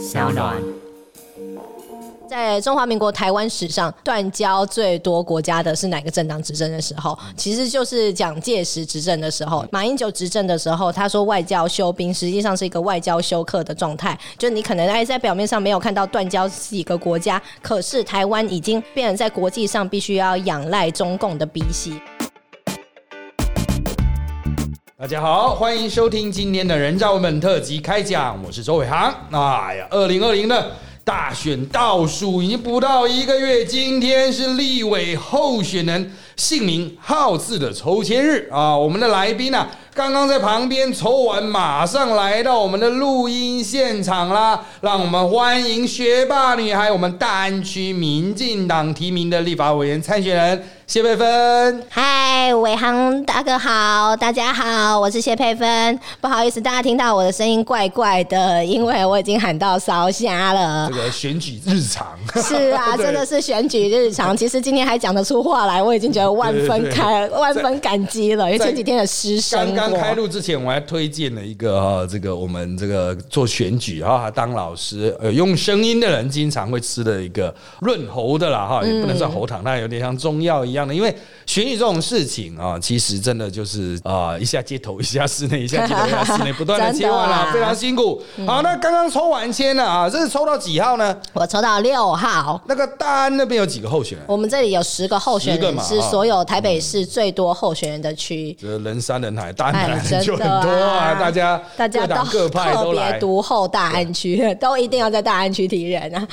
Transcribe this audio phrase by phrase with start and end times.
[0.00, 0.56] 小暖。
[2.26, 7.18] 在中华民国台湾史上，断交最多国家的是哪个政党执政的时候？
[7.36, 9.66] 其实就是蒋介石执政的时候。
[9.70, 14.18] 马英九执政的时候，他说外交休兵，实际上是一个外交休克的状态。
[14.38, 22.00] 就你可能哎，在表面上没有看到断交几个国家，可是台湾已经变成在国际上必须要仰赖中共的鼻息。
[25.00, 29.10] 大家好，欢迎收听今天的人造文本特辑开讲，我是周伟航。
[29.30, 30.72] 哎呀，二零二零的
[31.02, 38.76] 大选倒数已经不到一个月，今天是立委候选人姓名号字的抽签日啊！
[38.76, 44.66] 我们的来宾呢、刚刚在旁边抽完，马上来到我们的录音现场啦！
[44.82, 51.82] 让我们欢迎学霸女孩，我们大安区民进党提名的立法委员参选人谢佩芬。
[51.88, 52.02] 嗨，
[52.48, 55.98] 伟航大哥好，大家好，我是谢佩芬。
[56.22, 60.96] 不好意思，大家听到我的声音怪怪的，因为我已经喊到烧瞎了这。
[60.96, 62.06] 个选举日常
[62.42, 64.34] 是啊， 真的是选举日常。
[64.34, 70.22] 其实今天还讲得出话来，我已经觉得万分开万分感激了，因为前几天的失声刚刚开过。
[70.22, 80.94] 录之前，我还推荐了一个哈，这个我们这个做选举哈，当老师呃用声音的人经常会吃的一个润喉的啦哈，也不能算喉糖，它有点像中药一样的。
[80.94, 81.14] 因为
[81.50, 88.22] 选举这种事情啊，其实真的就是啊、一下街头，一下室内，一下街头，一下室内，不断的切换啦，啊非常辛苦。
[88.46, 91.16] 好，那刚刚抽完签了啊，这是抽到几号呢？
[91.32, 92.62] 我抽到六号。
[92.68, 94.24] 那个大安那边有几个候选人？
[94.28, 98.56] 我们这里有十个候选人，是所有台北市最多候选人的区。
[98.60, 103.18] 这人山人海，大安就很多啊，啊大家大家都各党各派特都来别。
[103.18, 106.28] 独后大安区，都一定要在大安区提人啊。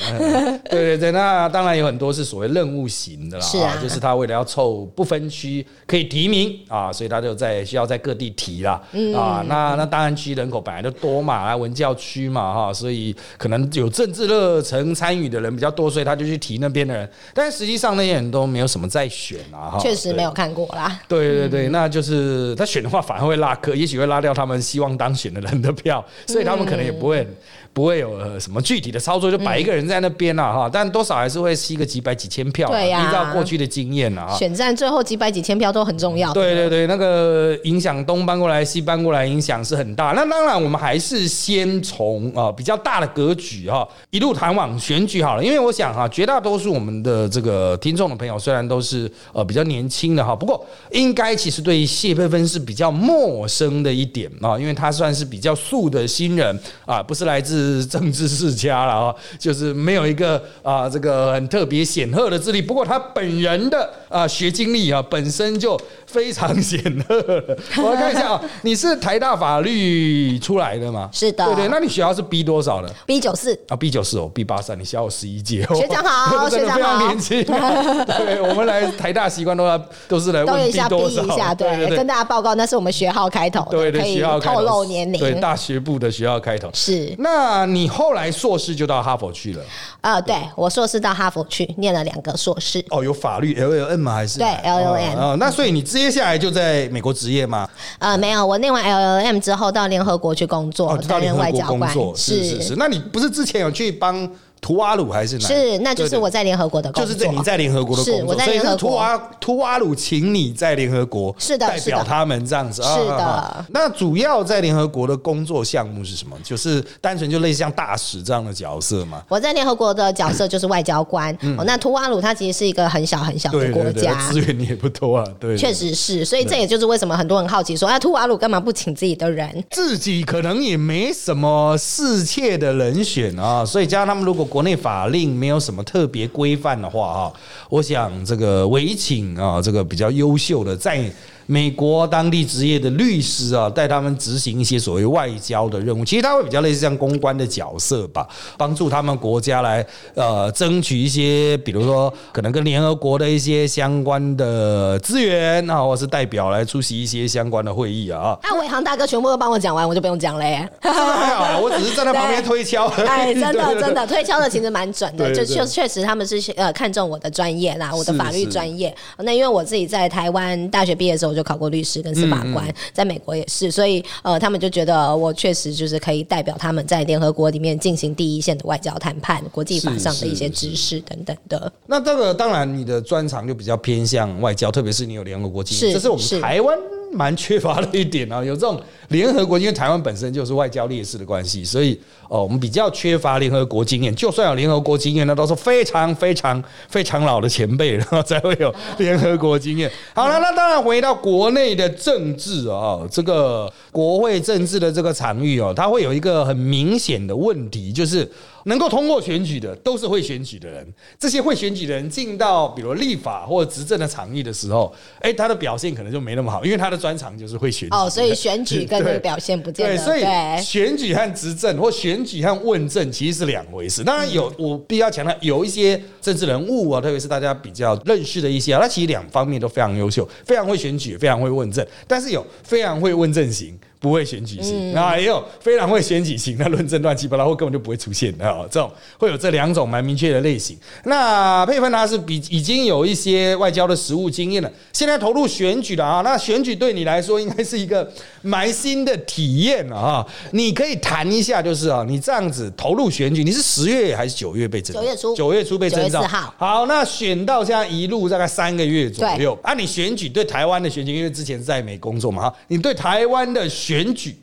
[0.70, 9.14] 对对对，那当然有很多是所谓任务型的啦，是啊就是他为了要凑不分区可以提名啊，所以他就在需要在各地提啦，嗯。
[9.14, 21.00] 啊，那那大安区人口本来就多嘛，啊文教区嘛哈，所以可能有政治热忱参与的人比较多，所以他就去提那边的人，但实际上那些人都没有什么在选啊，哈，确实没有看过啦。
[21.08, 21.38] 对。
[21.38, 27.24] 对对，那就是他选的话，反而会拉客，也许会拉掉他们希望当选的人的票，所以他们可能也不会、
[27.72, 34.34] 不会有呃什么具体的操作，就摆一个人在那边了、哈，但多少还是会吸个几百几千票啊，对呀依照过去的经验啊。
[34.36, 36.32] 选战最后几百几千票都很重要。
[36.32, 40.12] 对对对，那个影响东搬过来西搬过来，影响是很大。
[40.12, 45.44] 那当然，我们还是先从啊、比较大的格局哈、一路谈往选举好了。
[45.44, 62.60] 因为我想哈、绝大多数我们的这个听众的朋友虽然都是呃比较年轻的哈，不过应该其实对谢佩芬是比较陌生的一点啊、因为他算是比较素的新人啊，不是来自政治世家了啊，就是没有一个啊这个很特别显赫的资历。
[62.60, 67.56] 不过他本人的啊学经历啊本身就非常显赫了。
[67.82, 71.08] 我来看一下啊，你是台大法律出来的吗？
[71.12, 77.44] 是的对对，那你学校是 B 多少的？B 九四啊，B 九四哦，B 八三，你小我十一届哦，学长好 学长非常好年轻。
[77.44, 85.40] 对，我们来台大习惯都要都是来问 B 多少，一下，对，跟大家报告，那是我们学号开头的，对对，学号透露年龄对龄。
[85.40, 86.68] 大学部的学号开头。
[86.74, 89.62] 是，那你后来硕士就到哈佛去了？
[90.00, 94.14] 呃，对我硕士到哈佛去念了两个硕士，哦，有法律 LLM 吗？
[94.14, 97.68] 还是对 LLM 哦哦那所以你接下来就在美国职业吗？
[97.98, 102.74] 呃，没有，我念完 LLM 之后到联合国去工作，哦，到担任联合国外交官，工作，是是是。
[102.76, 104.28] 那你不是之前有去帮
[104.60, 105.46] 图瓦鲁还是哪？
[105.46, 112.82] 是，那就是我在联合国的工作，就是在你在联合国的工作，是我在联合国图瓦图瓦鲁请你在联合国是的代表他们这样子。
[112.82, 116.36] 啊是的那主要在联合国的工作项目是什么？
[116.42, 119.22] 就是单纯就类似像大使这样的角色嘛？
[119.28, 121.32] 我在联合国的角色就是外交官。
[121.56, 124.28] 哦，那图瓦鲁它其实是一个很小很小的国家。
[124.30, 129.64] 资源也不多啊，对，对确实是，所以这也就是为什么很多人好奇说，啊，图瓦鲁干嘛不请自己的人？
[129.70, 137.32] 自己可能也没什么世切的人选啊，所以加上他们如果国内法令没有什么特别规范的话啊，
[137.70, 141.08] 我想这个委请啊，这个比较优秀的在。
[141.50, 148.28] 美国当地职业的律师啊，带他们执行一些所谓外交的任务，其实他会比较类似像公关的角色吧，
[148.58, 149.84] 帮助他们国家来
[150.14, 158.38] 呃争取一些，比如说可能跟联合国的一些相关的资源啊，或是代表来出席一些相关的会议啊。
[158.42, 160.68] 那伟航大哥全部都帮我讲完，我就不用讲了耶。
[160.82, 162.84] 这个还好啊，我只是站在旁边推敲。
[163.06, 168.94] 哎，真的真的，推敲的其实蛮准的，就确确实他们是呃看中我的专业啦，我的法律是专业。
[169.16, 181.72] 那因为我自己在台湾大学毕业的时候就考过律师跟司法嗯官，在美国也是，所以呃他们就觉得我确实就是可以代表他们在联合国里面进行第一线的外交谈判、国际法上的一些知识等等的。
[181.86, 186.76] 那这个当然，你的专长就比较偏向外交，特别是你有联合国经验，是这是我们台湾
[187.12, 194.14] 蛮缺乏的一点啊， 有这种联合国，因为台湾本身就是外交劣势的关系，所以哦，我们比较缺乏联合国经验。
[194.14, 199.90] 就算有联合国经验，那都是非常非常非常老的前辈，然后才会有联合国经验。
[200.14, 208.28] 好了，那当然回到国内的政治啊，这个国会政治的这个场域哦，它会有一个很明显的问题，就是
[208.68, 210.86] 能够通过选举的都是会选举的人，
[211.18, 220.62] 这些会选举的人进到比如立法或者执政的场域的时候，哎，他的表现可能就没那么好，因为他的专长就是会选举哦，所以选举跟这个表现不见对，得所以对。
[220.62, 224.04] 选举和执政或选举和问政其实是两回事。
[224.04, 233.78] 当然有，我必须要强调，有一些政治人物啊，特别是大家比较认识的一些啊，他其实两方面都非常优秀，非常会选举，非常会问政，但是有非常会问政型。
[234.00, 238.68] 不会选举型，啊，也有非常会选举型，那论证乱七八糟，或根本就不会出现啊哦。
[238.70, 240.78] 这种会有这两种蛮明确的类型。
[241.04, 246.20] 那佩芬他是比已经有一些外交的实务经验了，现在投入选举了啊。
[246.22, 248.08] 那选举对你来说应该是一个
[248.42, 250.26] 蛮新的体验了啊。
[250.52, 254.94] 你可以谈一下，就是啊，你这样子投入选举，你是十月还是九月被征？
[254.94, 256.20] 九月初九月初被征召。
[256.20, 259.58] 9月4号好，那选到现在一路大概三个月左右。
[259.62, 264.36] 啊，你选举对台湾的选举，因为之前在美工作嘛，哈，你对台湾的选举。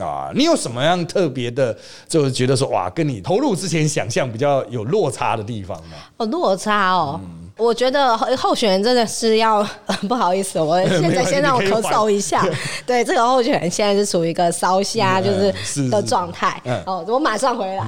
[0.00, 1.76] 啊，你有什么样特别的，
[2.08, 5.96] 就是觉得说哇，跟你投入之前想象比较有落差的地方呢？
[6.16, 7.20] 哦，落差哦。
[7.22, 9.66] 嗯我觉得候候选人真的是要，
[10.08, 12.46] 不好意思，我现在先让我咳嗽一下。
[12.86, 16.82] 对，这个候选人现在是处于一个烧瞎嗯就是是的状态嗯。
[16.86, 17.84] 哦，我马上回来。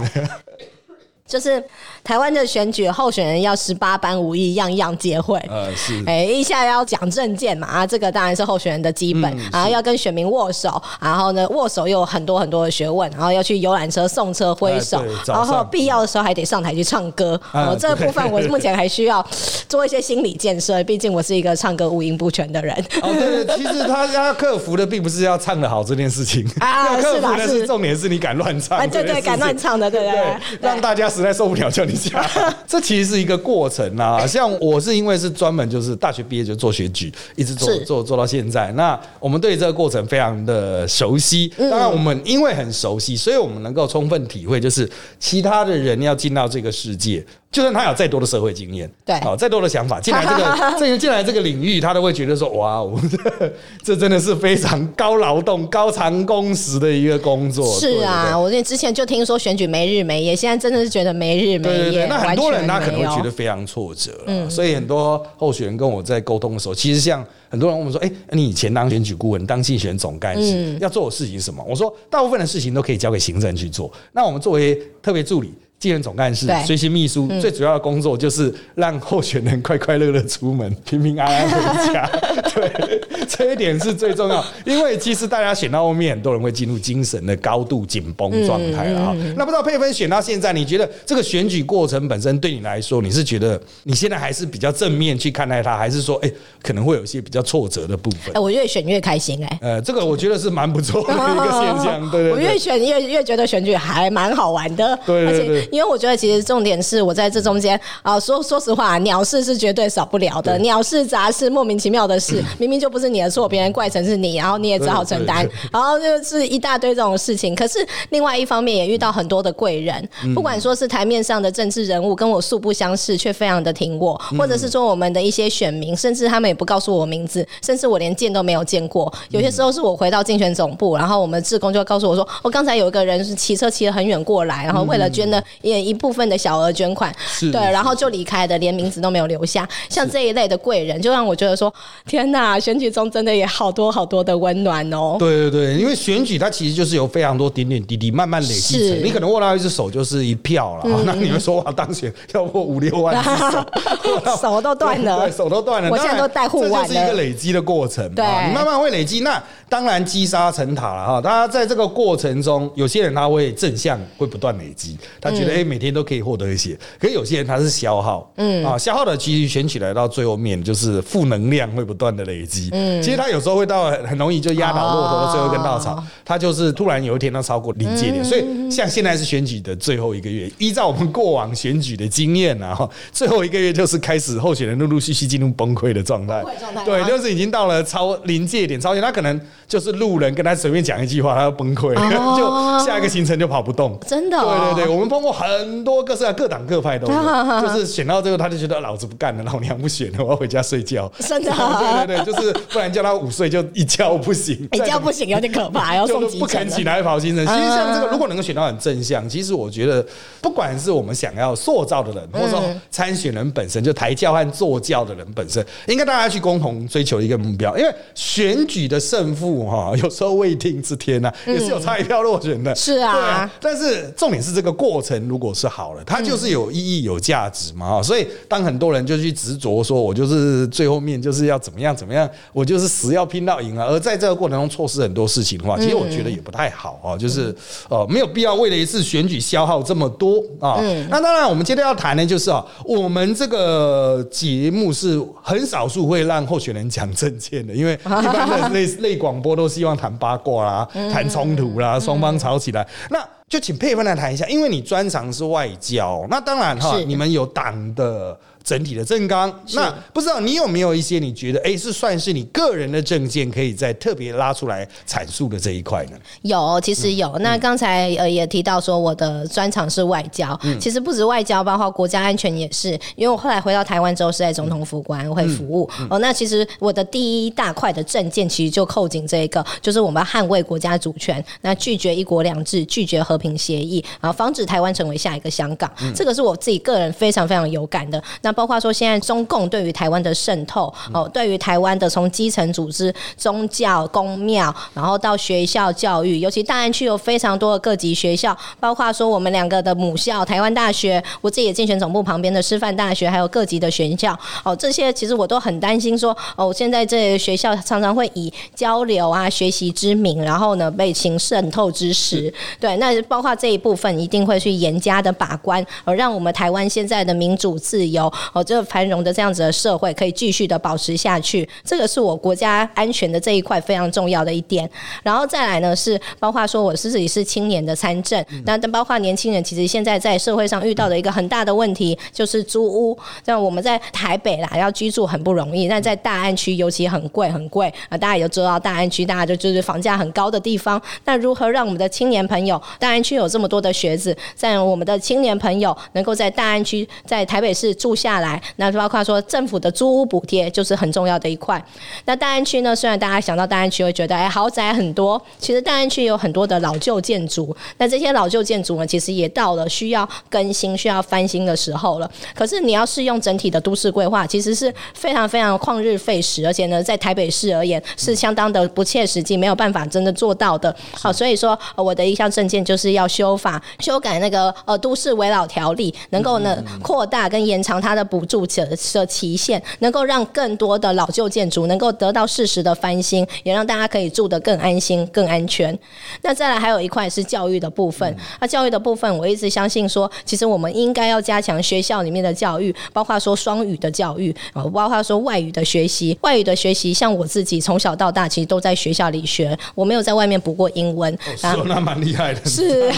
[1.26, 1.62] 就是
[2.04, 5.38] 台湾的选举候选人要十八般武艺，样样皆会。
[5.48, 17.40] 呃，是，哎，一下要讲证件嘛，啊，这个当然是候选人的基本，然后要跟选民握手，然后呢，握手又有很多很多的学问，然后要去游览车送车挥手然后必要的时候还得上台去唱歌。
[17.52, 19.26] 啊哦，这个部分我目前还需要
[19.66, 22.76] 做一些心理建设，毕竟我是一个唱歌五音不全的人。
[23.00, 32.54] 哦，对对，其实他要克服的并不是要唱得好这件事情，啊要克服的是啦是是重点是你敢乱唱 啊，这件事情，对对，敢乱唱的，对对对对，，让大家实在受不了叫你下来。
[32.66, 34.24] 这其实是一个过程啊。
[34.26, 38.72] 像我是因为是专门就是大学毕业就做选举，一直做做做到现在。
[38.72, 41.52] 那我们对这个过程非常的熟悉。
[41.56, 44.88] 嗯当然，我们因为很熟悉，所以我们能够充分体会，就是
[45.18, 47.24] 其他的人要进到这个世界。
[47.54, 53.52] 就算他有再多的社会经验，对好再多的想法，进来这个这个 进来这个领域，他都会觉得说，哇，我这
[53.84, 57.64] 这真的是非常高劳动、高长工时的一个工作。
[57.78, 61.78] 是啊，对我之前就听说选举没日没夜，现在真的是觉得没日没夜。
[61.78, 73.88] 对对对，那很多人他可能会觉得非常挫折了，所以很多候选人跟我在沟通的时候，其实像很多人问我说：“哎，你以前当选举顾问、当竞选总干事，嗯要做的事情是什么？”我说：“大部分的事情都可以交给行政去做。
[74.10, 75.54] 那我们作为特别助理。”
[75.84, 82.10] 竞选总干事随行秘书最主要的工作就是让候选人快快乐乐出门， 平平安安回家。
[82.54, 89.16] 对，这一点是最重要，因为其实大家选到后面，很多人会进入精神的高度紧绷状态了哈。
[89.36, 96.32] 那不知道佩芬选到现在，你觉得这个选举过程本身对你来说，你是觉得你现在还是比较正面去看待它，还是说，哎，
[96.62, 98.40] 可能会有一些比较挫折的部分哎，？
[98.40, 99.58] 我越选越开心哎。
[99.60, 102.54] 呃，这个我觉得是蛮不错的一个现象， 对对我越对。
[102.64, 117.54] 选越越觉得选举还蛮好玩的，对对对因为我觉得其实重点是我在这中间啊、说说实话，鸟事是绝对少不了的，鸟事杂事莫名其妙的事， 明明就不是你的错，别人怪成是你，然后你也只好承担然后就是一大堆这种事情。
[117.56, 120.32] 可是另外一方面也遇到很多的贵人，嗯。
[120.32, 124.38] 不管说是台面上的政治人物跟我素不相识，却非常的挺我，嗯。
[124.38, 129.12] 或者是说我们的一些选民，甚至他们也不告诉我名字，甚至我连见都没有见过。
[129.30, 139.68] 有些时候是我回到竞选总部，然后我们志工就告诉我说，我、刚才有一个人是骑车骑了很远过来，然后为了捐了也一部分的小额捐款，对，然后就离开的，连名字都没有留下。
[139.88, 141.72] 像这一类的贵人，就让我觉得说，
[142.06, 145.16] 天哪，选举中真的也好多好多的温暖哦。
[145.18, 155.90] 对对对，因为选举它其实就是有非常多点点滴滴慢慢累积是成，你可能握到一只手就是一票了， 那你们说哇，当选要握五六万 只手，手都断了 对，手都断了。
[155.90, 158.08] 我现在都带护腕这就是一个累积的过程。
[158.14, 161.20] 对啊你慢慢会累积，那当然积沙成塔了哈。
[161.20, 168.64] 大家在这个过程中，有些人他会正向，会不断累积，他觉得哎、诶每天都可以获得一些，可是有些人他是消耗，嗯。
[168.64, 176.04] 啊，消耗的其实选起来到最后面就是负能量会不断的累积，嗯，其实他有时候会到很很容易就压倒骆驼的最后一根稻草，哦。
[176.24, 186.42] 他就是突然有一天他超过临界点，所以像现在是选举的最后一个月，依照我们过往选举的经验啊，哈最后一个月就是开始候选人陆陆续续进入崩溃的状态。
[186.84, 192.34] 对，啊就是已经到了超临界点，超前，他可能就是路人跟他随便讲一句话，他要崩溃，哦。
[192.80, 193.98] 就下一个行程就跑不动。
[194.06, 194.72] 真的哦。
[194.74, 197.14] 对对对，我们碰过很多各色各党各派都有，
[197.60, 201.10] 就是选到最后他就觉得老子不干了，老娘不选了，我要回家睡觉。
[201.20, 207.44] 真的，对对对，就是不然叫他午睡就一觉不醒，一觉不醒有点可怕，要送急不肯起来跑行程。
[207.46, 210.04] 其实像这个，如果能够选到很正向，其实我觉得
[210.40, 222.74] 不管是我们想要塑造的人，或者说参选人本身就抬轿和坐轿的人本身，应该大家去共同追求一个目标，因为选举的胜负哈，有时候未定之天呐，也是有差一票落选的。
[222.74, 228.02] 是啊，但是重点是这个过程如果是好了，它就是有意义、有价值嘛。
[228.02, 233.86] 所以当很多人就去执着说，我就是最后面就是要怎么样怎么样，我就是死要拼到赢啊。
[233.86, 237.16] 而在这个过程中错失很多事情的话，其实我觉得也不太好啊。
[237.16, 237.54] 就是
[237.88, 240.80] 呃，没有必要为了一次选举消耗这么多啊。
[241.08, 253.18] 那当然，我们今天要谈的就是啊，我们这个节目是很少数会让候选人讲政见的，因为 一般的类类广播都希望谈八卦啦、谈冲突啦，双方吵起来那。
[253.54, 258.36] 就请佩芬来谈一下，因为你专长是外交，那当然哈，你们有党的。
[258.64, 266.12] 整体的政纲，那不知道你有没有一些你觉得哎是算是你个人的证件，可以再特别拉出来阐述的这一块呢？
[266.42, 267.36] 有，其实有。
[267.40, 272.98] 那刚才呃也提到说我的专长是外交，其实不止外交，包括国家安全也是。
[273.16, 276.18] 因为我后来回到台湾之后是在总统府官会服务哦。
[276.20, 285.90] 那其实我的第一大块的证件其实就扣紧这一个，就是我们要捍卫国家主权，那拒绝一国两制，拒绝和平协议，然后防止台湾成为下一个香港。
[286.14, 288.22] 这个是我自己个人非常非常有感的。
[288.40, 318.84] 那包括说，现在中共对于台湾的渗透，哦，对于台湾的从基层组织、宗教、公庙，然后到学校教育，尤其大安区有非常多的各级学校，包括说我们两个的母校台湾大学，我自己的竞选总部旁边的师范大学，还有各级的学校，哦，这些其实我都很担心说，哦，现在这些学校常常会以交流啊、学习之名，然后呢被情渗透之时，对，那包括这一部分一定会去严加的把关，而让我们台湾现在的民主自由，哦，这个。
[318.84, 324.88] 繁荣的这样子的社会可以继续的保持下去，这个是我国家安全的这一块非常重要的一点。
[325.22, 333.18] 然后再来呢，是包括说我是自己是青年的参政，那包括年轻人其实现在在社会上遇到的一个很大的问题就是租屋。
[333.44, 338.16] 像我们在台北啦，要居住很不容易，但在大安区尤其很贵很贵啊！
[338.16, 341.00] 大家也都知道大安区，大家就就是房价很高的地方。
[341.24, 348.60] 那如何让我们的青年朋友，大安区有这么多的学子，在我们的青年朋友能够在大安区在台北市住下下来？
[348.76, 351.82] 那包括说政府的租屋补贴就是很重要的一块。
[352.24, 352.94] 那大安区呢？
[352.94, 357.74] 虽然大家想到大安区会觉得哎豪宅很多，其实大安区有很多的老旧建筑。
[357.98, 362.30] 那这些老旧建筑呢，其实也到了需要更新、需要翻新的时候了。
[362.54, 370.94] 可是你要适用整体的都市规划，其实是非常非常旷日费时，而且呢，在台北市而言是相当的不切实际，没有办法真的做到的。
[371.12, 378.64] 好，所以说我的一项证件就是要修法、修改那个呃都市围老条例，能够呢扩大跟延长它的补助。
[378.64, 385.96] 的期限能够让更多的老旧建筑能够得到适时的翻新，也让大家可以住得更安心、更安全。
[386.40, 396.36] 那再来还有一块是教育的部分，那教育的部分我一直相信说，其实我们应该要加强学校里面的教育，包括说双语的教育啊，包括说外语的学习。
[396.40, 401.32] 外语的学习，像我自己从小到大其实都在学校里学，我没有在外面补过英文。
[401.62, 402.64] 哦，那蛮厉害的。
[402.64, 403.12] 是，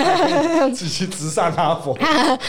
[0.74, 1.96] 直接直上哈佛。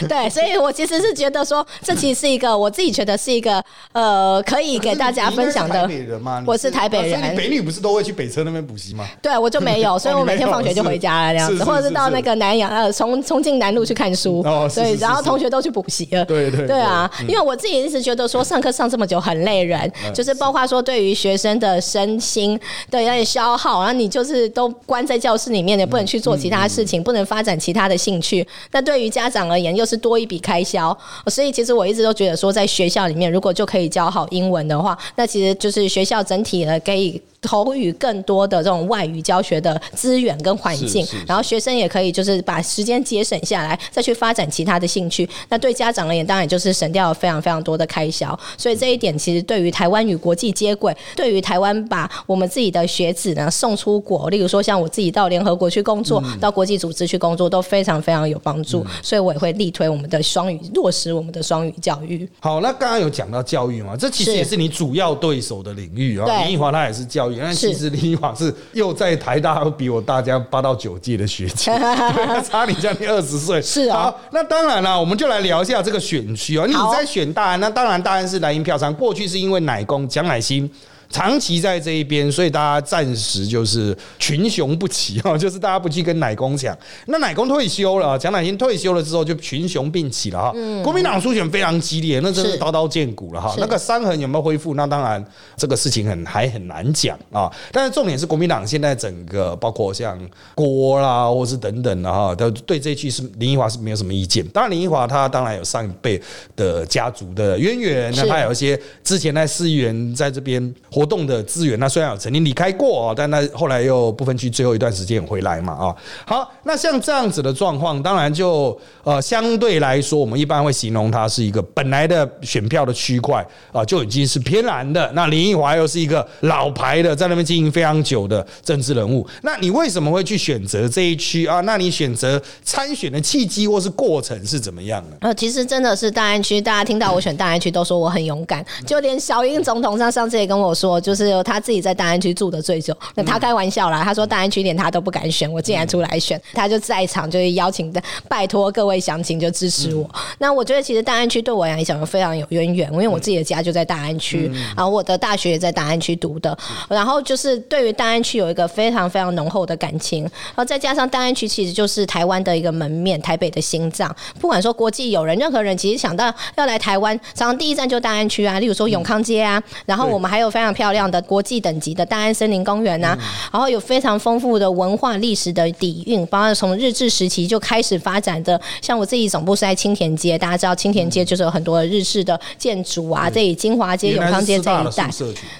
[0.08, 3.18] 对，所以我其实是觉得说，这其实是一个我自己觉得。
[3.18, 3.60] 是一个
[3.92, 5.74] 呃，可以给大家分享的。
[5.82, 6.42] 台北人吗？
[6.46, 7.34] 我是台北人。
[7.34, 9.04] 北女不是都会去北车那边补习吗？
[9.20, 14.40] 对，我就没有，所以我每天放学就回家了 这样子，或者是到那个南阳呃，从重庆南路去看书。
[14.44, 16.24] 哦，对，然后同学都去补习了。
[16.26, 28.46] 对对对啊，因为我自己一直觉得说上课上这么久很累人，就是包括说对于学生的身心的那些消耗，然后你就是都关在教室里面，也不能去做其他事情，不能发展其他的兴趣。
[28.70, 30.96] 那对于家长而言，又是多一笔开销。
[31.26, 33.08] 所以其实我一直都觉得说，在学校。
[33.08, 37.20] 里面如果就可以教好英文的话，那其实就是学校整体的可以。
[37.40, 45.28] 投予更多的这种外语教学的资源跟环境，然后学生也可以就是把时间节省下来，再去发展其他的兴趣。
[45.48, 48.38] 那对家长而言，当然也就是省掉了非常非常多的开销。
[48.56, 58.84] 所以这一点其实对于台湾与国际接轨，对于台湾把我们自己的学子呢送出国，例如说像我自己到联合国去工作，到国际组织去工作，都非常非常有帮助。
[59.00, 62.28] 所以我也会力推我们的双语，落实我们的双语教育。
[62.40, 66.26] 好，那刚刚有讲到教育嘛，这其实也是你主要对手的领域啊。
[66.44, 67.27] 林奕华他也是教。
[67.30, 71.72] 原来其实林华是又在台大，比我大家八到九届的学姐，
[72.48, 73.60] 差你将近二十岁。
[73.62, 76.66] 是啊，好，那当然了，我们就来聊一下这个选区哦。
[76.66, 80.70] 你在选大安，那当然大安是蓝营票仓，过去是因为奶工蒋乃馨。
[81.10, 86.76] 长期在这一边，所以大家暂时就是群雄不齐哈， 就是大家不去跟奶公抢。
[87.06, 90.52] 那奶公退休了，蒋乃馨退休了之后，就群雄并起了哈。
[90.82, 93.54] 国民党初选非常激烈，那真是刀刀见骨了哈。
[93.58, 94.74] 那个伤痕有没有恢复？
[94.74, 95.24] 那当然
[95.56, 97.50] 这个事情很还很难讲啊。
[97.72, 100.18] 但是重点是国民党现在整个包括像
[100.54, 104.46] 郭啦，或是等等的哈，都对这句是林奕华是没有什么意见。
[104.48, 106.20] 当然林奕华他当然有上一辈
[106.54, 115.94] 的家族的渊源，那他有一些之前在市议员在这边活动的资源，那虽然有曾经离开过，但那后来又不分区最后一段时间回来嘛啊。
[116.26, 125.08] 好，那像这样子的状况，当然就呃相对来说，我们一般会形容它是一个本来的选票的区块啊，就已经是偏蓝的。
[125.14, 129.24] 那林奕华又是一个老牌的，在那边经营非常久的政治人物。
[129.42, 131.60] 那你为什么会去选择这一区啊？
[131.60, 135.16] 那你选择参选的契机或是过程是怎么样的？
[135.20, 142.96] 呃，其实真的是大安区，大家听到我选大安区都说我很勇敢，就连小英总统上上次也跟我说，就是他自己在大安区住的最久。
[143.16, 150.08] 那他开玩笑啦，他说大安区连他都不敢选，我竟然出来选，他就在场就是邀请的，拜托各位乡亲就支持我。
[150.38, 156.56] 那我觉得其实大安区对我来讲非常有渊源，因为我自己的家就在大安区，然后我的大学也在大安区读的，
[156.88, 164.14] 然后就是对于大安区有一个非常非常浓厚的感情，然后再加上大安区其实就是台湾的一个门面，台北的心脏。
[164.40, 173.18] 不管说国际友人，任何人其实想到要来台湾，常常第一站就大安区啊，例如说永康街啊，然后我们还有非常漂亮的国际等级的大安森林公园啊，
[173.52, 185.10] 然后有非常丰富的文化历史的底蕴，包括从日治时期就开始发展的，像我自己总部是在青田街，大家知道青田街就是有很多日式的建筑啊，这里金华街、永康街这一带，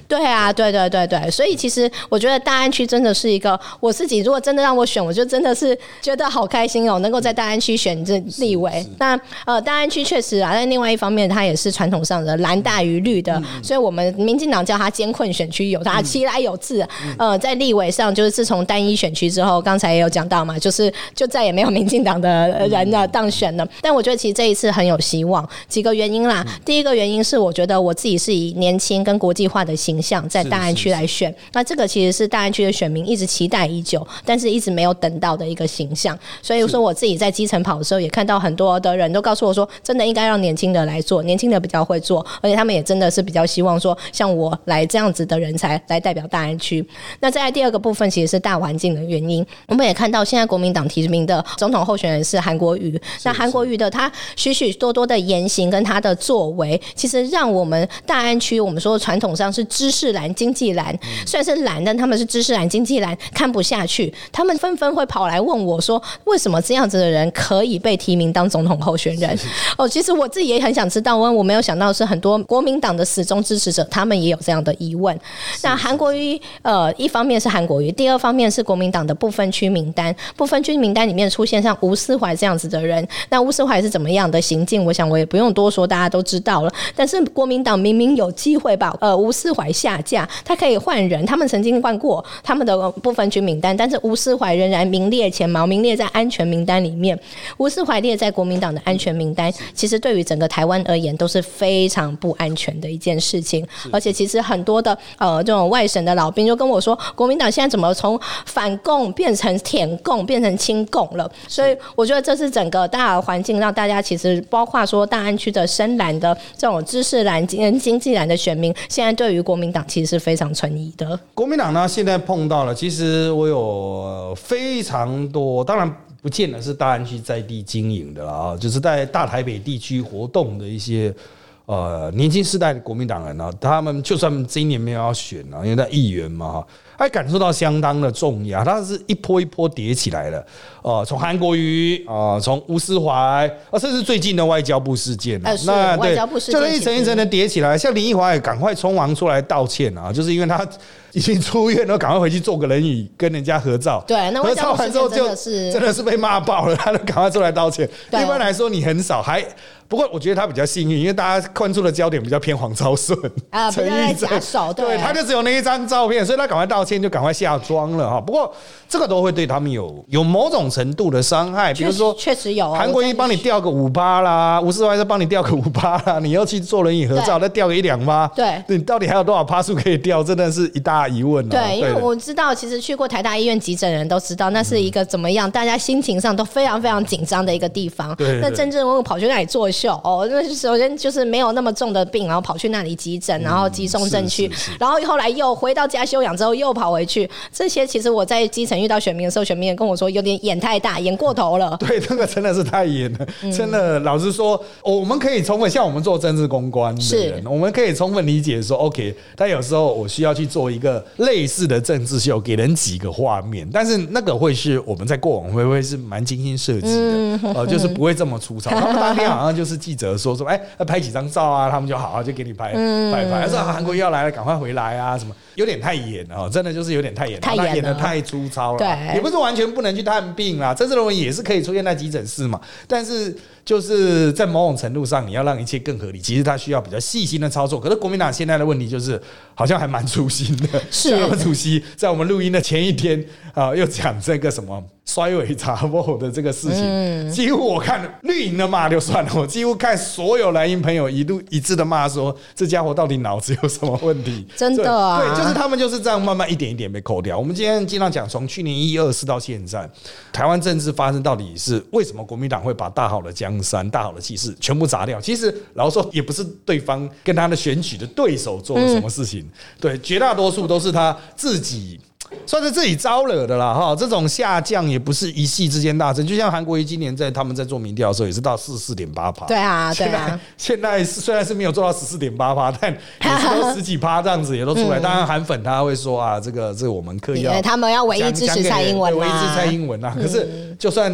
[0.06, 8.86] 对啊，对对对对，所以其实我觉得大安区真的是一个，我自己如果真的让我选，我就真的是觉得好开心哦，能够在大安区选这立委。
[8.98, 16.86] 那呃，大安区确实啊，但另外一方面，它也是传统上的蓝大于绿的，所以我们民进党叫它艰困选区，有他其来有自。
[17.16, 23.66] 呃，在立委上，就是自从单一选区之后，刚才也有讲到嘛，就是就再也没有民进党的人呢当选了。
[23.80, 26.46] 但我觉得其实这一次很有希望，几个原因啦。
[26.64, 36.16] 第一个原因是，我觉得我自己是以年轻跟国际化的形象在大安区来选，那这个其实是大安区的选民一直期待已久，但是一直没有等到的一个形象。
[36.42, 46.84] 所以说，我自己在基层跑的时候，也看到很多的人都告诉我说，真的应该让年轻的来做，年轻的比较会做，而且他们也真的是比较希望说，像我来这样子的人才来代表大安区。
[47.20, 49.44] 那再来第二个部分，其实是大环境的原因。
[49.66, 69.38] 我们也看到，现在国民党提名的总统候选人是韩国瑜，那韩国瑜的他许许多多的言行跟他的作为，其实让我们大安区，我们说传统上是知识蓝、经济蓝，虽然是蓝，但他们是知识蓝、经济蓝，看不下去，他们纷纷会跑来问我说，为什么这样子的人可以被提名当总统候选人？
[69.76, 75.18] 哦，其实我自己也很想知道，我我没有想到是很多国民党的始终支持者，他们也有这样的疑问。
[75.62, 84.84] 那韩国瑜，呃，一方面是韩国瑜，第二方面是国民党的部分区名单，部分区名单里面出现像吴思怀这样子的人，那吴思怀是怎么样的行径？
[84.84, 86.72] 我想我也不用多说，大家都知道了。
[86.94, 97.18] 但是国民党明明有机会把呃吴思怀下架，他可以换人，他们曾经换过他们的部分区名单，但是吴思怀仍然名列前茅，名列在安全名单里面。
[97.58, 103.66] 吴思怀列在国民党的安全名单，其实对于整个台湾而言都是非常不安全的一件事情。
[103.90, 111.30] 而且其实很多的呃这种外省的老兵就跟我说，国民党现在怎么从反共变成舔共，变成亲共了？
[111.46, 121.18] 所以我觉得这是整个大环境让大家其实包括说大安区的深蓝的这种知识蓝跟经济蓝的选民，现在对于国民党其实是非常存疑的。
[121.34, 125.94] 国民党呢，现在碰到了，其实我有非常多，当然。
[126.20, 131.14] 不见得是大安区在地经营的了啊，就是在大台北地区活动的一些
[131.68, 136.64] 呃年轻世代的国民党人呢，他们就算今年没有要选了，因为在议员嘛，
[136.98, 140.44] 还感受到相当的重压，他是一波一波叠起来的。
[140.82, 143.12] 哦，从韩国瑜啊，从吴思怀
[143.70, 146.16] 啊，甚至最近的外交部事件，那对，
[146.50, 147.78] 就是一层一层的叠起来。
[147.78, 150.66] 像林奕华也赶快匆忙出来道歉啊，就是因为他
[151.12, 154.02] 已经出院了，赶快回去做个人椅跟人家合照。
[154.04, 157.88] 对，那合照完之后就真的是被骂爆了，他就赶快出来道歉。
[158.08, 159.44] 一般来说，你很少还
[159.88, 163.18] 不过，我觉得他比较幸运，因为大家关注的焦点比较偏黄昭顺
[163.50, 168.20] 啊，陈玉珍手，对，他就只有那一张照片，所以他赶快道歉，就赶快下妆了哈。
[168.20, 168.50] 不过
[168.88, 170.68] 这个都会对他们有有某种。
[170.68, 180.22] 程度的伤害，比如说确实有韩国一帮你掉个五八啦，吴世怀再帮你掉个五八啦， 你要去做轮椅合照，再掉个一两八，对，你到底还有多少趴数可以掉？
[180.22, 181.50] 真的是一大大疑问了。
[181.50, 188.14] 对，因为我知道，其实去过台大医院急诊的人都知道，那是一个怎么样，大家心情上都非常非常紧张的一个地方。
[188.16, 201.76] 对，那真正我跑去那里作秀哦，那首先就是没有那么重的病，然后跑去那里急诊，然后急送症区，然后后来又回到家休养之后又跑回去，这些其实我在基层遇到选民的时候，选民也跟我说有点演太大，演过头了。
[201.80, 203.98] 对，那个真的是太演了，真的。
[204.00, 218.70] 老实说，我们可以充分像我们做政治公关的人，我们可以充分理解说，OK，但有时候我需要去做一个类似的政治秀，给人几个画面，但是那个会是我们在过往会不会是蛮精心设计的，呃，就是不会这么粗糙。
[218.78, 228.78] 他们当天好像就是记者说说，哎，拍几张照啊，他们就好好就给你拍拍拍，说韩国要来了，赶快回来啊，什么有点太严了，真的就是有点太演，太演的太粗糙了。
[228.78, 233.36] 对，也不是完全不能去探病啦，政治人物也是可以出现在急诊室嘛，但是。
[233.68, 237.78] 就是在某种程度上，你要让一切更合理，其实它需要比较细心的操作。
[237.78, 239.20] 可是国民党现在的问题就是，
[239.54, 240.82] 好像还蛮粗心的。
[240.90, 244.82] 是主席在我们录音的前一天啊，又讲这个什么。
[245.08, 254.46] 衰尾查某的这个事情，几乎我看绿营的骂就算了，我几乎看所有蓝营朋友一路一致的骂说，这家伙到底脑子有什么问题？
[254.54, 257.38] 真的啊，对，就是他们就是这样慢慢一点一点被扣掉。
[257.38, 259.88] 我们今天经常讲，从去年一二四到现在，
[260.30, 262.22] 台湾政治发生到底是为什么？
[262.22, 265.18] 国民党会把大好的江山、大好的气势全部砸掉？
[265.18, 269.48] 其实老实说，也不是对方跟他的选举的对手做了什么事情，
[269.80, 271.98] 对，绝大多数都是他自己。
[272.46, 279.46] 算是自己招惹的啦，哈，这种下降也不是一夕之间大增，就像韩国瑜今年在他们在做民调的时候，也是到四四点八趴。
[279.46, 280.38] 对啊，对啊。
[280.56, 284.98] 现在虽然是没有做到十四点八趴，但也是都十几趴这样子也都出来。
[285.00, 290.14] 当然韩粉他会说啊，这个这个我们刻意要，他们要唯一支持蔡英文，唯一支持蔡英文啊。
[290.14, 291.10] 可是就算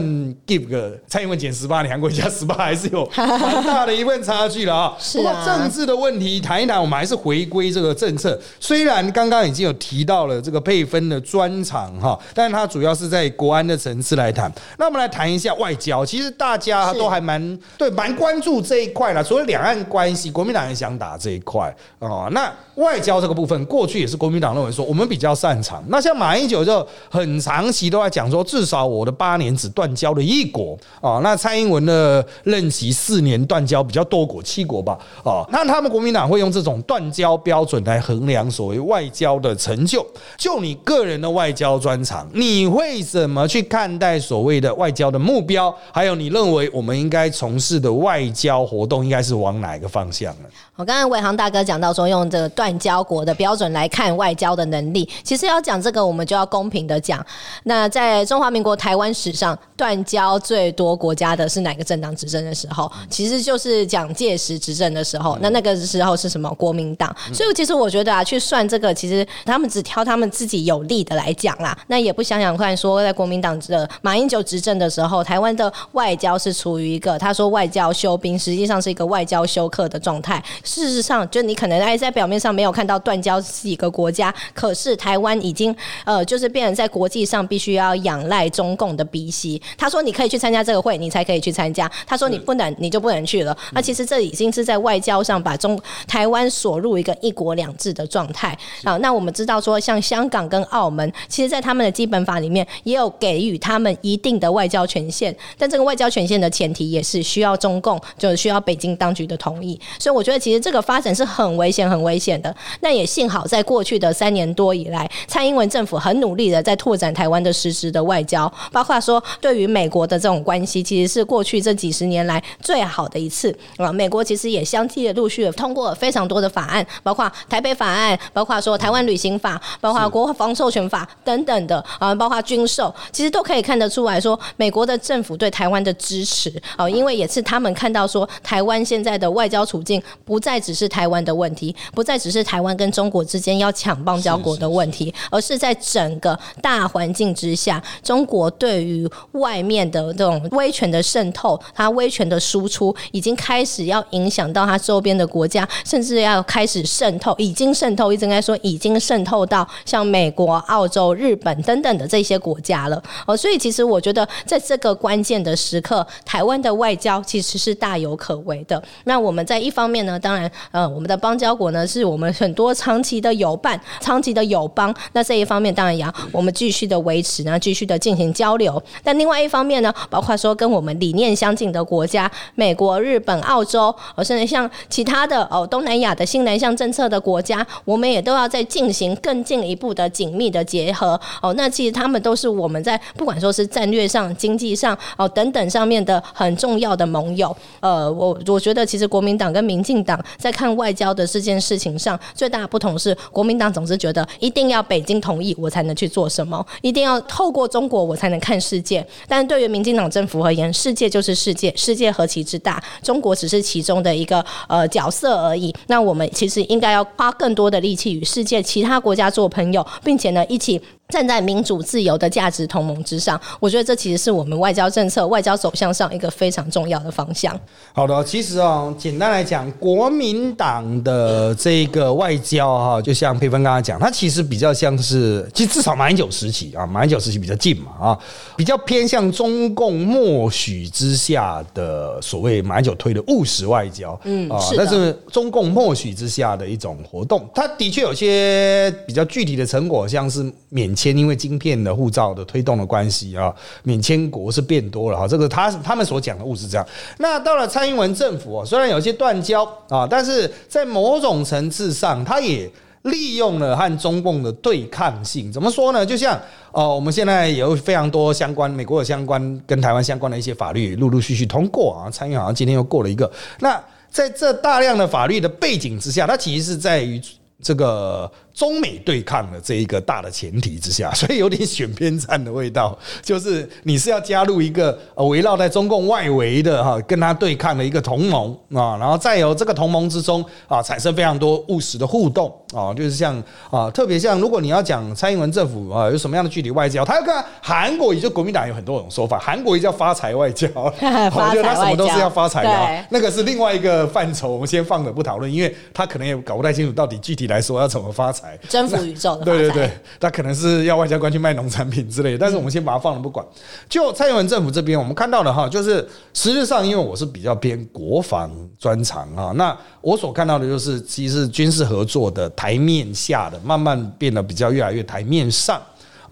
[0.47, 4.97] give 个蔡英文减十八，你韩国瑜加十八，还是有 蛮大的一份差距了啊。
[5.13, 5.35] 不过。
[5.45, 8.41] 政治的问题谈一谈，我们还是回归这个政策。
[8.59, 11.93] 虽然刚刚已经有提到了这个配分的专场。
[12.01, 14.53] 哈，但是它主要是在国安的层次来谈。
[14.79, 19.25] 那我们来谈一下外交，其实大家都还蛮对蛮关注这一块了。
[19.25, 22.29] 除了两岸关系，国民党也想打这一块哦。
[22.33, 25.83] 那外交这个部分，过去也是国民党认为说我们比较擅长。
[25.89, 31.21] 那像马英九就很长期都在讲说，至少我的八年只断交了一国哦。
[31.23, 35.47] 那蔡英文的任期四年断交比较多国，七国吧哦。
[35.51, 40.07] 那他们国民党会用这种断交标准来衡量所谓外交的成就。
[40.37, 41.75] 就你个个人的外交。
[41.79, 45.75] 专长，你会怎么去看待所谓的外交的目标？
[45.93, 50.49] 还有，你认为我们应该从事的外交活动应该是往哪个方向呢？
[50.77, 57.25] 我刚刚伟航大哥讲到说，用这个断交国的标准来看外交的能力，其实要讲这个，我们就要公平的讲。
[57.63, 62.91] 那在中华民国台湾史上，断交最多国家的是哪个政党执政的时候？
[63.09, 65.39] 其实就是蒋介石执政的时候。
[65.41, 66.53] 那那个时候是什么？
[66.55, 67.15] 国民党。
[67.33, 71.79] 所以其实我觉得啊，去算这个，其实他们只挑他们自己有利的来讲啦。
[71.87, 80.43] 那也不想想看，说在国民党的马英九执政的时候，台湾的外交是处于一个他说外交休兵，实际上是一个外交休克的状态。
[80.65, 85.75] 事实上，就你可能哎，在表面上没有看到断交几个国家，可是台湾已经
[86.05, 89.61] 呃，就是变成在国际上必须要仰赖中共的鼻息。
[89.77, 93.57] 他说你可以去参加这个会，你才可以去参加；他说你不能，你就不能去了。
[93.73, 98.97] 那其实这已经是在外交上把中台湾锁入一个一国两制的状态啊。
[98.97, 109.79] 那我们知道说，像香港跟澳门，其实在他们的基本法里面也有给予他们一定的外交权限，但这个外交权限的前提也是需要中共，就是需要北京当局的同意。
[109.99, 110.95] 所以我觉得其实这个发。
[110.95, 112.55] 发展是很危险、很危险的。
[112.79, 123.93] 那也幸好，在过去的三年多以来，蔡英文政府很努力的在拓展台湾的实质的外交，包括说对于美国的这种关系，其实是过去这几十年来最好的一次啊。
[123.93, 140.85] 美国其实也相继的陆续的通过了非常多的法案，包括台北法案，包括说台湾旅行法，包括国防授权法等等的啊，包括军售，其实都可以看得出来说，美国的政府对台湾的支持啊，因为也是他们看到说，台湾现在的外交处境不再只是。
[140.95, 160.45] 台湾的问题，不再只是台湾跟中国之间要抢邦交国的问题，而是在整个大环境之下，中国对于外面的这种威权的渗透，它威权的输出，已经开始要影响到它周边的国家，甚至要开始渗透，已经渗透，一直应该说已经渗透到像美国。
[160.45, 163.03] 国、澳洲、日本等等的这些国家了。
[163.27, 168.83] 哦，所以其实我觉得在这个关键的时刻，台湾的外交其实是大有可为的。
[169.05, 174.93] 那我们在一方面呢，当当然，呃，我们的邦交国呢是我们很多长期的友伴、长期的友邦。
[175.13, 178.83] 那这一方面当然也要我们继续的维持，然后继续的进行交流。
[179.05, 183.95] 但另外一方面呢，包括说跟我们理念相近的国家，美国、日本、澳洲，
[184.25, 191.21] 甚至像其他的哦东南亚的新南向政策的国家，我们也都要在进行更进一步的紧密的结合。
[191.41, 197.57] 哦，那其实他们都是我们在不管说是战略上、经济上哦等等上面的很重要的盟友。
[197.79, 209.07] 呃，我我觉得其实国民党跟民进党在看外交的这件事情上，最大的不同是，国民党总是觉得一定要北京同意我才能去做什么，一定要透过中国我才能看世界。
[209.27, 215.75] 但对于民进党政府而言，世界就是世界，世界何其之大，中国只是其中的一个呃角色而已。
[215.87, 220.81] 那我们其实应该要花更多的力气与世界其他国家做朋友，并且呢一起。
[221.11, 227.55] 站在民主自由的价值同盟之上，我觉得这其实是我们外交政策、外交走向上一个非常重要的方向。
[227.93, 238.19] 好的，其实哦，简单来讲，国民党的这个外交哈，就像佩芬刚刚讲，它其实比较像是，其实至少马英九时期啊，马英九时期比较近嘛啊，
[238.57, 247.47] 比较偏向中共默许之下的所谓马英九推的务实外交，嗯啊，但是中共默许之下的一种活动。
[247.55, 250.94] 它的确有些比较具体的成果，像是免。
[250.95, 255.27] 签因为晶片的护照的推动的关系啊，免签国是变多了哈。
[255.27, 256.87] 这个他他们所讲的物是这样。
[257.19, 262.71] 那到了蔡英文政府啊，虽然有些断交啊，但是在某种层次上，他也
[263.03, 265.53] 利用了和中共的对抗性。
[265.53, 266.05] 怎么说呢？
[266.05, 266.41] 就像
[266.73, 273.31] 哦，我们现在有非常多相关美国的相关跟台湾相关的一些法律陆陆续续通过啊，参议好像今天又过了一个。
[273.61, 273.79] 那
[274.11, 277.21] 在这大量的法律的背景之下，它其实是在于
[277.63, 278.31] 这个。
[278.55, 308.44] 中美对抗的这一个大的前提之下， 所以有点选边站的味道，就是你是要加入一个呃围绕在中共外围的哈，跟他对抗的一个同盟啊，然后再由这个同盟之中啊产生非常多务实的互动啊，就是像啊，特别像如果你要讲蔡英文政府啊有什么样的具体外交，他要看韩国，也就国民党有很多种说法，韩国也叫 发财外交，我觉得他什么都是要发财的，那个是另外一个范畴，我们先放着不讨论，因为他可能也搞不太清楚到底具体来说要怎么发财。
[308.69, 313.45] 征服宇宙的对对对，他可能是要外交官去卖农产品之类的，但是我们先把它放了不管。
[313.89, 325.81] 就蔡英文政府这边，我们看到的哈，就是实质上，因为我是比较偏国防专长啊，那我所看到的就是，其实军事合作的台面下的，慢慢变得比较越来越台面上。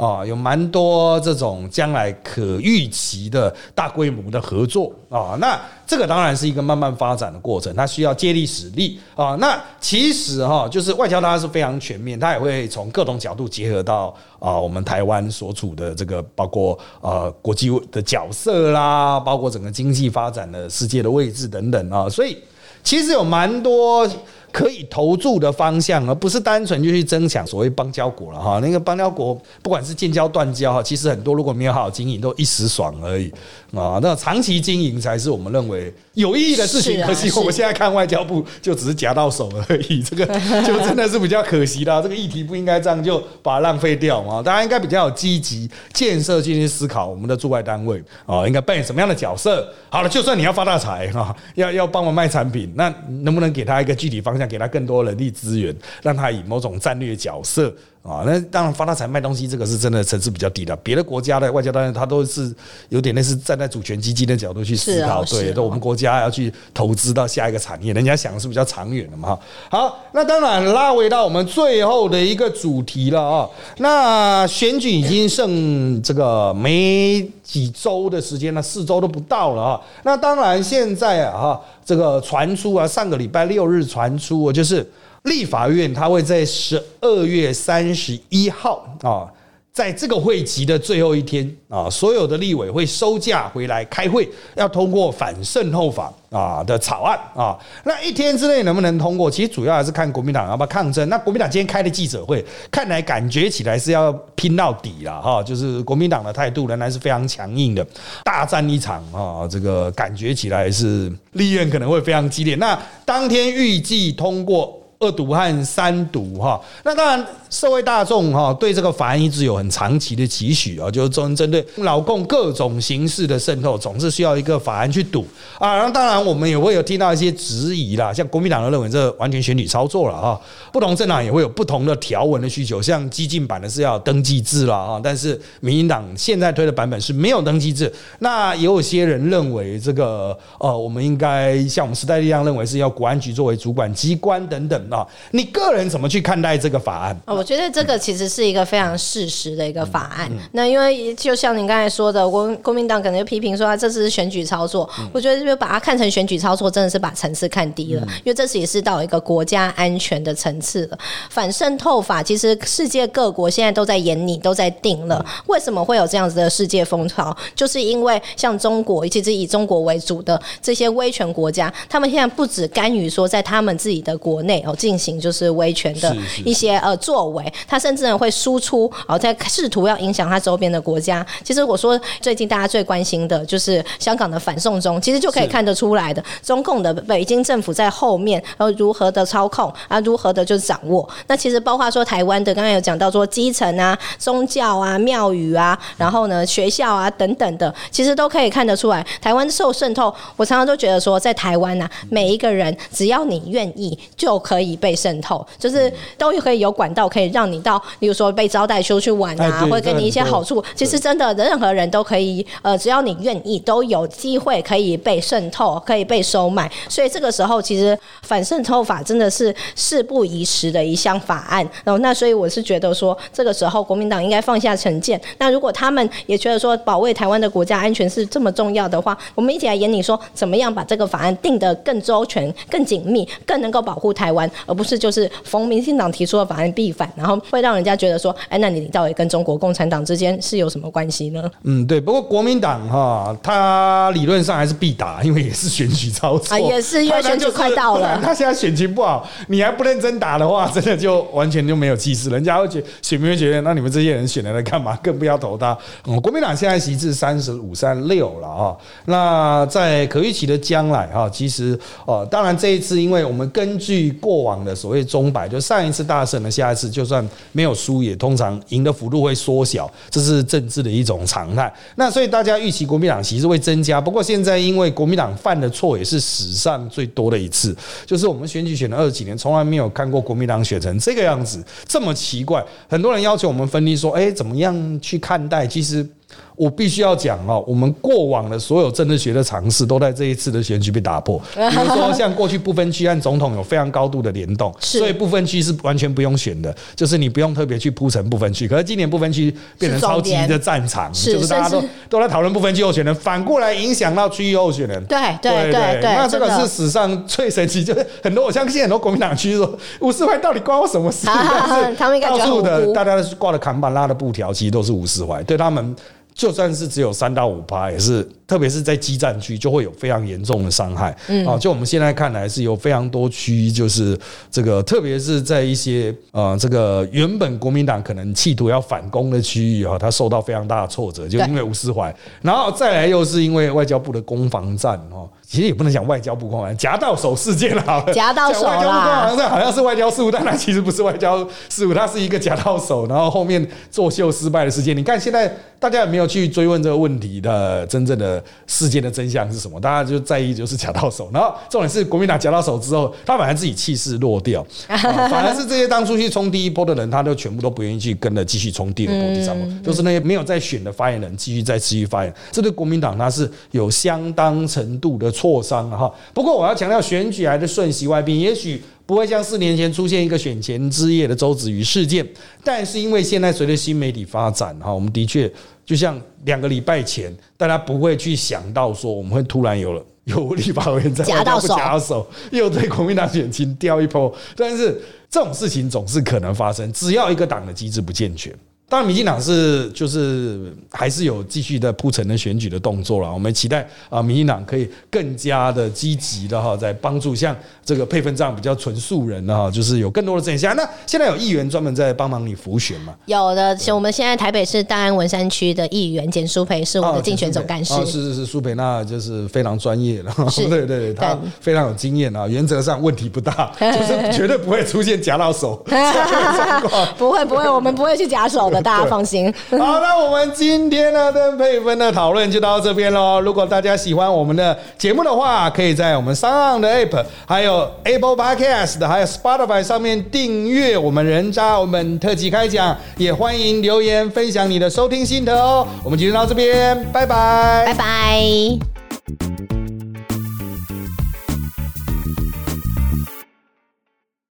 [0.03, 9.37] 啊，有蛮多这种将来可预期的大规模的合作啊，那这个当然是一个慢慢发展的过程，它需要借力使力啊。
[9.38, 22.37] 那其实哈，就是外交它是非常全面，它也会从各种角度结合到啊，我们台湾所处的这个包括呃国际的角色啦，包括整个经济发展的世界的位置等等啊，所以
[22.83, 24.05] 其实有蛮多。
[24.53, 28.61] 可以投注的方向，而不是单纯就去争抢所谓邦交国了哈。
[28.62, 33.33] 那个邦交国，不管是建交断交哈，其实很多如果没有好好经营，都一时爽而已
[33.75, 33.99] 啊。
[34.03, 37.01] 那长期经营才是我们认为有意义的事情。
[37.03, 40.27] 可惜我们现在看外交部，就只是夹到手而已，这个
[40.62, 42.03] 就真的是比较可惜啦。
[42.03, 44.43] 这个议题不应该这样就把它浪费掉嘛。
[44.43, 49.67] 大家应该比较有积极建设进去思考，我们的驻外单位啊，应该扮演什么样的角色？
[49.88, 54.42] 好了，就算你要发大财哈，要要帮我卖产品，那能不能给他一个具体方向？
[54.49, 57.75] 给他更多人力资源，让他以某种战略角色。
[58.03, 60.75] 啊，那当然发大财卖东西，这个是真的层次比较低的。
[60.79, 62.53] 别的国家的外交当然他都是
[62.88, 69.41] 有点类似站在主权基金的角度去思考，对，都我们国家要去投资到下一个产业，人家想的是比较长远的嘛哈。
[69.71, 73.49] 好，那当然拉回到我们最后的一个主题了啊。
[73.77, 79.81] 那选举已经剩这个没几周的时间了，四周都不到了啊。
[80.03, 84.85] 那当然现在啊，哈，这个传出啊，上个礼拜六日传出就是。
[85.25, 89.31] 立法院他会在十二月三十一号啊，
[89.73, 97.57] 在这个会期的最后一天啊，所有的立委会收假回来开会，要通过反渗透法啊的草案啊。
[97.85, 99.31] 那一天之内能不能通过？
[99.31, 101.09] 其实主要还是看国民党要不要抗争。
[101.09, 105.43] 那国民党今天开的记者会，看来感觉起来是要拼到底了哈。
[105.43, 107.87] 就是国民党的态度仍然是非常强硬的，
[108.25, 109.49] 大战一场啊。
[109.49, 112.57] 这个感觉起来是立院可能会非常激烈。
[112.57, 114.82] 那当天预计通过。
[115.03, 125.27] 二毒和三毒哈，那当然社会大众哈对这个法案一直有很长期的期许啊，就是针针对老共各种形式的渗透，总是需要一个法案去堵
[125.59, 125.77] 啊。
[125.77, 130.41] 然后当然我们也会有听到一些质疑啦，像国民党都认为这完全选举操作了啊，
[130.73, 137.93] 不同政党也会有不同的条文的需求，像激进版的是要登记制了啊，但是民进党现在推的版本是没有登记制。
[138.21, 145.07] 那也有些人认为这个呃，我们应该像我们时代力量认为是要国安局作为主管机关等等啊。
[145.33, 147.15] 你个人怎么去看待这个法案？
[147.43, 150.31] 我觉得这个其实是一个非常事实的一个法案。
[150.53, 154.89] 那因为就像您刚才说的，国国民党可能就批评说啊，这是选举操作。
[155.13, 158.03] 我觉得就把它看成选举操作，真的是把层次看低了。
[158.19, 160.99] 因为这次也是到一个国家安全的层次了。
[161.31, 165.27] 反渗透法其实世界各国现在都在演你，都在定了。
[165.47, 167.37] 为什么会有这样子的世界风潮？
[167.57, 181.25] 就是因为像中国，其实以中国为主的这些威权国家，他们现在不止干预说在他们自己的国内哦进行就是威权的一些呃作为，他甚至会输出哦在试图要影响他周边的国家。
[181.45, 191.09] 其实我说最近大家最关心的就是香港的反送中，其实就可以看得出来的，中共的北京政府在后面然后如何的操控啊，如何的就是掌握。
[191.27, 200.12] 那其实包括说台湾的，刚刚有讲到说基层啊、宗教啊、庙宇啊，然后呢学校啊等等的，其实都可以看得出来，台湾受渗透。
[200.37, 210.63] 我常常都觉得说，在台湾呐，每一个人只要你愿意，就可以被渗透，就是都可以有管道可以让你到，比如说被招待出去玩啊，或者给你一些好处。
[210.75, 216.71] 其实真的，任何人都可以，呃，只要你愿意，都有机会可以被渗透，可以被收买。
[216.89, 221.69] 所以这个时候，其实反渗透法真的是事不宜迟的一项法案。
[221.85, 225.21] 然后，那所以我是觉得说，这个时候国民党应该放下成见。
[225.39, 241.51] 那如果他们也觉得说，保卫台湾的国家安全是这么重要的话，我们一起来演你说，怎么样把这个法案定得更周全、更紧密、更能够保护台湾，而不是就是逢民进党提出的法案必反，然后会让人家觉得说，哎，那你到底跟中国共产党之间是有什么关系呢？
[241.62, 242.01] 嗯，对。
[242.01, 248.20] 不过国民党哈，他理论上还是必打，因为也是选举操作，啊也是因为选举快到了。
[248.22, 252.29] 他现在选情不好，你还不认真打的话，真的就完全就没有气势。
[252.31, 254.98] 人家会觉选民会觉得，那你们这些人选来来干嘛？
[255.03, 255.77] 更不要投他。
[256.07, 258.77] 嗯，国民党现在席次三十五、三六了啊。
[259.07, 271.73] 那在可预期的将来哈，其实哦，当然这一次，因为我们根据过往的所谓中摆，就上一次大胜了，下一次就算没有输，也通常赢的幅度会缩小，这是政治的一种常态。
[271.97, 274.01] 那所以大家预期国民党其实会增加。
[274.01, 277.75] 不过现在因为国民党犯的错也是史上最多的一次，
[278.05, 282.65] 就是我们选举选了二十几年，从来没有看过国民党选成这个样子，这么奇怪。
[282.89, 285.67] 很多人要求我们分析说，哎，怎么样去看待？
[285.67, 286.07] 其实。
[286.57, 291.41] 我必须要讲哦，我们过往的所有政治学的尝试都在这一次的选举被打破。
[291.55, 298.69] 比如说，像过去不分区和总统有非常高度的联动，所以不分区是完全不用选的，就是你不用特别去铺成不分区。
[298.69, 305.03] 可是今年不分区变成超级的战场，就是大家都都在讨论不分区候选人，反过来影响到区域候选人。
[305.07, 311.27] 对对对对，那这个是史上最神奇，就是很多我相信很多国民党区说五十怀到底关我什么事？
[311.27, 315.97] 但是他们到处的大家挂的扛板拉的布条，其实都是五十怀，对他们。
[316.35, 321.11] 就算是只有三到五趴，也是，特别是在基站区，就会有非常严重的伤害。
[321.47, 324.18] 啊，就我们现在看来，是有非常多区，就是
[324.51, 335.29] 这个，特别是在一些呃，这个原本国民党可能企图要反攻的区域啊，它受到非常大的挫折，就因为吴思怀，然后再来又是因为外交部的攻防战哦。
[335.53, 338.03] 其实也不能讲外交部攻防夹到手事件了。
[338.11, 344.97] 夹到手外交部攻防战好像是外交事务，但它其实不是外交事务，它是一个夹到手，然后后面作秀失败的事件。
[344.97, 349.79] 你看现在大家有没有去追问这个问题的真正的事件的真相是什么？
[349.79, 362.33] 大家就在意就是夹到手，然后重点是国民党夹到手之后，他反而自己气势落掉， 反而是这些当初去冲第一波的人，他都全部都不愿意去跟着继续冲第二波、第三波，就是那些没有在选的发言人继续再持续发言。
[362.51, 365.31] 这对国民党他是有相当程度的。
[365.43, 372.25] 挫伤了哈，不过我要强调，选举来的瞬息万变，也许不会像四年前出现一个选前之夜的周子瑜事件，
[372.63, 375.53] 但是因为现在随着新媒体发展哈，我们的确
[375.85, 388.55] 就像两个礼拜前，大家不会去想到说我们会突然有了 有立法委员在夹到手，夹手又对国民党选情掉一波，但是这种事情总是可能发生，只要一个党的机制不健全。
[388.88, 393.33] 当然，民进党是就是还是有继续的铺陈的选举的动作了。
[393.33, 400.77] 我们期待啊，民进党可以更加的积极的哈，在帮助像这个配分这样比较纯素人的哈，就是有更多的真相。
[400.77, 403.14] 那现在有议员专门在帮忙你辅选嘛？
[403.25, 407.95] 有的，我们现在台北市大安文山区的议员简淑培是我们的竞选总干事。
[408.05, 410.31] 是是是，苏培那就是非常专业的，
[410.68, 415.83] 对对对，他非常有经验啊，原则上问题不大， 就是绝对不会出现夹到手。
[417.16, 418.82] 不会不会，我们不会去夹手的。
[418.83, 419.53] 大家放心。
[419.71, 423.40] 好，那我们今天呢的配分的讨论就到这边喽。
[423.40, 435.87] 如果大家喜欢我们的节目的话，可以在我们上岸的 App、还有 Apple Podcast、还有 Spotify 上面订阅我们人渣我们特辑开讲，也欢迎留言分享你的收听心得哦。
[436.05, 439.82] 我们今天到这边，拜拜，拜拜。